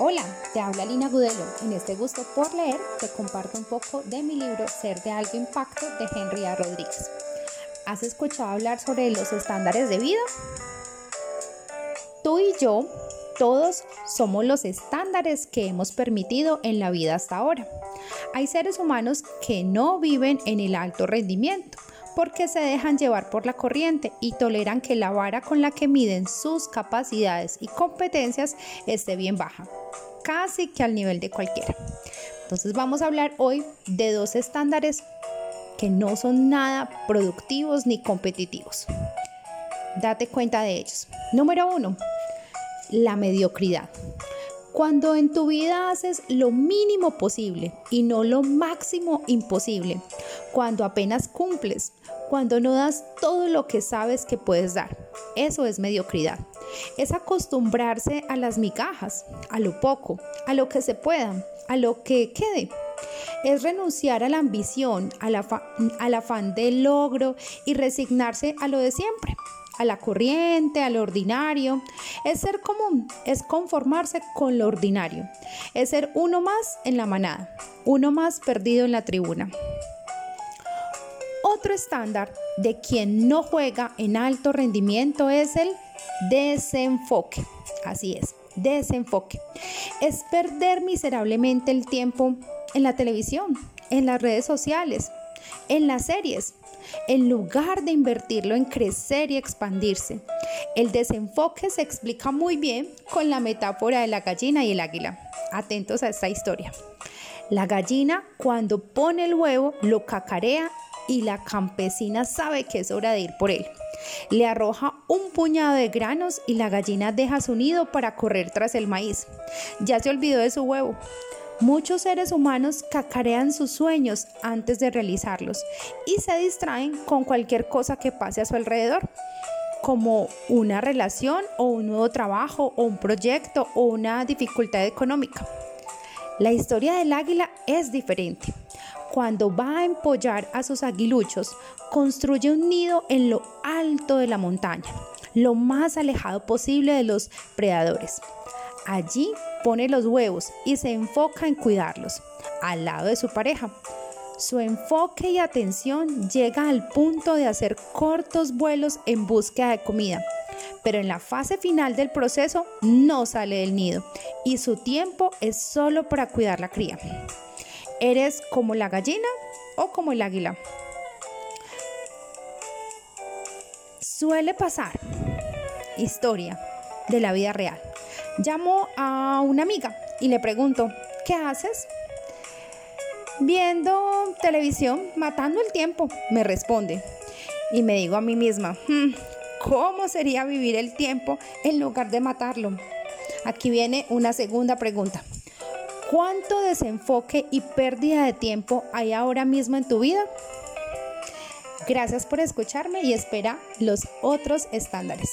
Hola, 0.00 0.24
te 0.52 0.58
habla 0.58 0.84
Lina 0.84 1.08
Gudelo. 1.08 1.44
En 1.62 1.72
este 1.72 1.94
gusto 1.94 2.24
por 2.34 2.52
leer 2.52 2.80
te 2.98 3.08
comparto 3.10 3.56
un 3.56 3.62
poco 3.62 4.02
de 4.06 4.24
mi 4.24 4.34
libro 4.34 4.66
Ser 4.66 5.00
de 5.04 5.12
alto 5.12 5.36
impacto 5.36 5.86
de 6.00 6.08
Henry 6.12 6.44
A. 6.46 6.56
Rodríguez. 6.56 7.08
¿Has 7.86 8.02
escuchado 8.02 8.50
hablar 8.50 8.80
sobre 8.80 9.08
los 9.10 9.32
estándares 9.32 9.88
de 9.88 10.00
vida? 10.00 10.18
Tú 12.24 12.40
y 12.40 12.52
yo, 12.60 12.88
todos 13.38 13.84
somos 14.04 14.44
los 14.44 14.64
estándares 14.64 15.46
que 15.46 15.68
hemos 15.68 15.92
permitido 15.92 16.58
en 16.64 16.80
la 16.80 16.90
vida 16.90 17.14
hasta 17.14 17.36
ahora. 17.36 17.68
Hay 18.34 18.48
seres 18.48 18.80
humanos 18.80 19.22
que 19.46 19.62
no 19.62 20.00
viven 20.00 20.40
en 20.44 20.58
el 20.58 20.74
alto 20.74 21.06
rendimiento 21.06 21.78
porque 22.14 22.48
se 22.48 22.60
dejan 22.60 22.98
llevar 22.98 23.30
por 23.30 23.46
la 23.46 23.52
corriente 23.52 24.12
y 24.20 24.32
toleran 24.32 24.80
que 24.80 24.94
la 24.94 25.10
vara 25.10 25.40
con 25.40 25.60
la 25.60 25.70
que 25.70 25.88
miden 25.88 26.28
sus 26.28 26.68
capacidades 26.68 27.58
y 27.60 27.68
competencias 27.68 28.56
esté 28.86 29.16
bien 29.16 29.36
baja, 29.36 29.64
casi 30.22 30.68
que 30.68 30.82
al 30.82 30.94
nivel 30.94 31.20
de 31.20 31.30
cualquiera. 31.30 31.74
Entonces 32.42 32.72
vamos 32.72 33.02
a 33.02 33.06
hablar 33.06 33.32
hoy 33.38 33.64
de 33.86 34.12
dos 34.12 34.34
estándares 34.34 35.02
que 35.78 35.90
no 35.90 36.16
son 36.16 36.50
nada 36.50 36.88
productivos 37.06 37.86
ni 37.86 38.00
competitivos. 38.02 38.86
Date 39.96 40.26
cuenta 40.26 40.62
de 40.62 40.74
ellos. 40.74 41.08
Número 41.32 41.68
uno, 41.74 41.96
la 42.90 43.16
mediocridad. 43.16 43.88
Cuando 44.74 45.14
en 45.14 45.32
tu 45.32 45.46
vida 45.46 45.92
haces 45.92 46.24
lo 46.26 46.50
mínimo 46.50 47.16
posible 47.16 47.72
y 47.90 48.02
no 48.02 48.24
lo 48.24 48.42
máximo 48.42 49.22
imposible, 49.28 50.00
cuando 50.50 50.84
apenas 50.84 51.28
cumples, 51.28 51.92
cuando 52.28 52.58
no 52.58 52.74
das 52.74 53.04
todo 53.20 53.46
lo 53.46 53.68
que 53.68 53.80
sabes 53.80 54.24
que 54.24 54.36
puedes 54.36 54.74
dar, 54.74 54.98
eso 55.36 55.64
es 55.64 55.78
mediocridad. 55.78 56.40
Es 56.98 57.12
acostumbrarse 57.12 58.24
a 58.28 58.34
las 58.34 58.58
migajas, 58.58 59.24
a 59.48 59.60
lo 59.60 59.78
poco, 59.78 60.18
a 60.48 60.54
lo 60.54 60.68
que 60.68 60.82
se 60.82 60.96
pueda, 60.96 61.46
a 61.68 61.76
lo 61.76 62.02
que 62.02 62.32
quede. 62.32 62.68
Es 63.44 63.62
renunciar 63.62 64.24
a 64.24 64.28
la 64.28 64.38
ambición, 64.38 65.10
al, 65.20 65.36
afán 66.14 66.56
de 66.56 66.72
logro 66.72 67.36
y 67.64 67.74
resignarse 67.74 68.56
a 68.60 68.66
lo 68.66 68.80
de 68.80 68.90
siempre 68.90 69.36
a 69.78 69.84
la 69.84 69.98
corriente, 69.98 70.82
a 70.82 70.90
lo 70.90 71.02
ordinario. 71.02 71.82
Es 72.24 72.40
ser 72.40 72.60
común, 72.60 73.08
es 73.26 73.42
conformarse 73.42 74.22
con 74.34 74.58
lo 74.58 74.66
ordinario. 74.66 75.28
Es 75.74 75.90
ser 75.90 76.10
uno 76.14 76.40
más 76.40 76.78
en 76.84 76.96
la 76.96 77.06
manada, 77.06 77.54
uno 77.84 78.12
más 78.12 78.40
perdido 78.40 78.84
en 78.84 78.92
la 78.92 79.04
tribuna. 79.04 79.50
Otro 81.42 81.74
estándar 81.74 82.32
de 82.56 82.80
quien 82.80 83.28
no 83.28 83.42
juega 83.42 83.92
en 83.98 84.16
alto 84.16 84.52
rendimiento 84.52 85.30
es 85.30 85.56
el 85.56 85.70
desenfoque. 86.30 87.44
Así 87.84 88.14
es, 88.14 88.34
desenfoque. 88.56 89.40
Es 90.00 90.24
perder 90.30 90.80
miserablemente 90.80 91.70
el 91.70 91.86
tiempo 91.86 92.34
en 92.74 92.82
la 92.82 92.96
televisión, 92.96 93.58
en 93.90 94.06
las 94.06 94.20
redes 94.22 94.44
sociales, 94.44 95.10
en 95.68 95.86
las 95.86 96.06
series, 96.06 96.54
en 97.08 97.28
lugar 97.28 97.82
de 97.82 97.92
invertirlo 97.92 98.54
en 98.54 98.64
crecer 98.64 99.30
y 99.30 99.36
expandirse. 99.36 100.20
El 100.76 100.92
desenfoque 100.92 101.70
se 101.70 101.82
explica 101.82 102.30
muy 102.30 102.56
bien 102.56 102.88
con 103.10 103.30
la 103.30 103.40
metáfora 103.40 104.00
de 104.00 104.06
la 104.06 104.20
gallina 104.20 104.64
y 104.64 104.72
el 104.72 104.80
águila. 104.80 105.18
Atentos 105.52 106.02
a 106.02 106.08
esta 106.08 106.28
historia. 106.28 106.72
La 107.50 107.66
gallina 107.66 108.24
cuando 108.38 108.78
pone 108.78 109.26
el 109.26 109.34
huevo 109.34 109.74
lo 109.82 110.06
cacarea 110.06 110.70
y 111.08 111.22
la 111.22 111.44
campesina 111.44 112.24
sabe 112.24 112.64
que 112.64 112.80
es 112.80 112.90
hora 112.90 113.12
de 113.12 113.20
ir 113.20 113.30
por 113.38 113.50
él. 113.50 113.66
Le 114.30 114.46
arroja 114.46 114.94
un 115.08 115.30
puñado 115.32 115.74
de 115.74 115.88
granos 115.88 116.40
y 116.46 116.54
la 116.54 116.68
gallina 116.68 117.12
deja 117.12 117.40
su 117.40 117.54
nido 117.54 117.92
para 117.92 118.16
correr 118.16 118.50
tras 118.50 118.74
el 118.74 118.86
maíz. 118.86 119.26
Ya 119.80 120.00
se 120.00 120.10
olvidó 120.10 120.40
de 120.40 120.50
su 120.50 120.62
huevo. 120.62 120.96
Muchos 121.60 122.02
seres 122.02 122.32
humanos 122.32 122.84
cacarean 122.90 123.52
sus 123.52 123.70
sueños 123.70 124.26
antes 124.42 124.80
de 124.80 124.90
realizarlos 124.90 125.62
y 126.04 126.20
se 126.20 126.36
distraen 126.38 126.96
con 127.06 127.22
cualquier 127.22 127.68
cosa 127.68 127.96
que 127.96 128.10
pase 128.10 128.40
a 128.40 128.44
su 128.44 128.56
alrededor, 128.56 129.08
como 129.80 130.28
una 130.48 130.80
relación 130.80 131.44
o 131.56 131.64
un 131.64 131.86
nuevo 131.86 132.10
trabajo 132.10 132.72
o 132.76 132.82
un 132.82 132.98
proyecto 132.98 133.68
o 133.74 133.84
una 133.84 134.24
dificultad 134.24 134.84
económica. 134.84 135.46
La 136.40 136.52
historia 136.52 136.94
del 136.94 137.12
águila 137.12 137.48
es 137.68 137.92
diferente. 137.92 138.52
Cuando 139.12 139.54
va 139.54 139.78
a 139.78 139.84
empollar 139.84 140.48
a 140.52 140.64
sus 140.64 140.82
aguiluchos, 140.82 141.56
construye 141.92 142.50
un 142.50 142.68
nido 142.68 143.04
en 143.08 143.30
lo 143.30 143.42
alto 143.62 144.16
de 144.16 144.26
la 144.26 144.38
montaña, 144.38 144.90
lo 145.34 145.54
más 145.54 145.96
alejado 145.96 146.44
posible 146.46 146.94
de 146.94 147.04
los 147.04 147.30
predadores. 147.54 148.20
Allí 148.86 149.32
pone 149.62 149.88
los 149.88 150.04
huevos 150.04 150.52
y 150.64 150.76
se 150.76 150.92
enfoca 150.92 151.46
en 151.46 151.54
cuidarlos, 151.54 152.22
al 152.60 152.84
lado 152.84 153.06
de 153.06 153.16
su 153.16 153.28
pareja. 153.28 153.70
Su 154.36 154.58
enfoque 154.58 155.30
y 155.30 155.38
atención 155.38 156.28
llega 156.28 156.68
al 156.68 156.88
punto 156.88 157.34
de 157.34 157.46
hacer 157.46 157.76
cortos 157.92 158.56
vuelos 158.56 158.98
en 159.06 159.26
búsqueda 159.26 159.70
de 159.70 159.82
comida, 159.82 160.22
pero 160.82 160.98
en 160.98 161.08
la 161.08 161.18
fase 161.18 161.56
final 161.56 161.96
del 161.96 162.10
proceso 162.10 162.66
no 162.82 163.26
sale 163.26 163.60
del 163.60 163.74
nido 163.74 164.04
y 164.44 164.58
su 164.58 164.76
tiempo 164.76 165.30
es 165.40 165.56
solo 165.56 166.08
para 166.08 166.28
cuidar 166.28 166.60
la 166.60 166.68
cría. 166.68 166.98
¿Eres 168.00 168.42
como 168.50 168.74
la 168.74 168.88
gallina 168.88 169.28
o 169.76 169.92
como 169.92 170.12
el 170.12 170.20
águila? 170.20 170.58
Suele 174.00 174.52
pasar 174.52 174.92
historia 175.96 176.58
de 177.08 177.20
la 177.20 177.32
vida 177.32 177.52
real. 177.52 177.80
Llamo 178.38 178.88
a 178.96 179.42
una 179.44 179.62
amiga 179.62 179.96
y 180.20 180.28
le 180.28 180.40
pregunto, 180.40 180.90
¿qué 181.24 181.34
haces? 181.34 181.86
Viendo 183.38 184.34
televisión, 184.40 185.02
matando 185.16 185.60
el 185.60 185.70
tiempo, 185.72 186.08
me 186.30 186.42
responde. 186.42 187.02
Y 187.72 187.82
me 187.82 187.94
digo 187.94 188.16
a 188.16 188.20
mí 188.20 188.34
misma, 188.34 188.76
hmm, 188.88 189.14
¿cómo 189.62 190.08
sería 190.08 190.44
vivir 190.44 190.74
el 190.74 190.94
tiempo 190.94 191.38
en 191.62 191.78
lugar 191.78 192.10
de 192.10 192.20
matarlo? 192.20 192.76
Aquí 193.44 193.70
viene 193.70 194.04
una 194.08 194.32
segunda 194.32 194.76
pregunta. 194.76 195.22
¿Cuánto 196.10 196.60
desenfoque 196.60 197.46
y 197.50 197.60
pérdida 197.60 198.24
de 198.24 198.32
tiempo 198.32 198.84
hay 198.92 199.12
ahora 199.12 199.44
mismo 199.44 199.76
en 199.76 199.86
tu 199.86 200.00
vida? 200.00 200.24
Gracias 201.88 202.26
por 202.26 202.40
escucharme 202.40 203.02
y 203.02 203.12
espera 203.12 203.58
los 203.78 204.08
otros 204.22 204.68
estándares. 204.72 205.30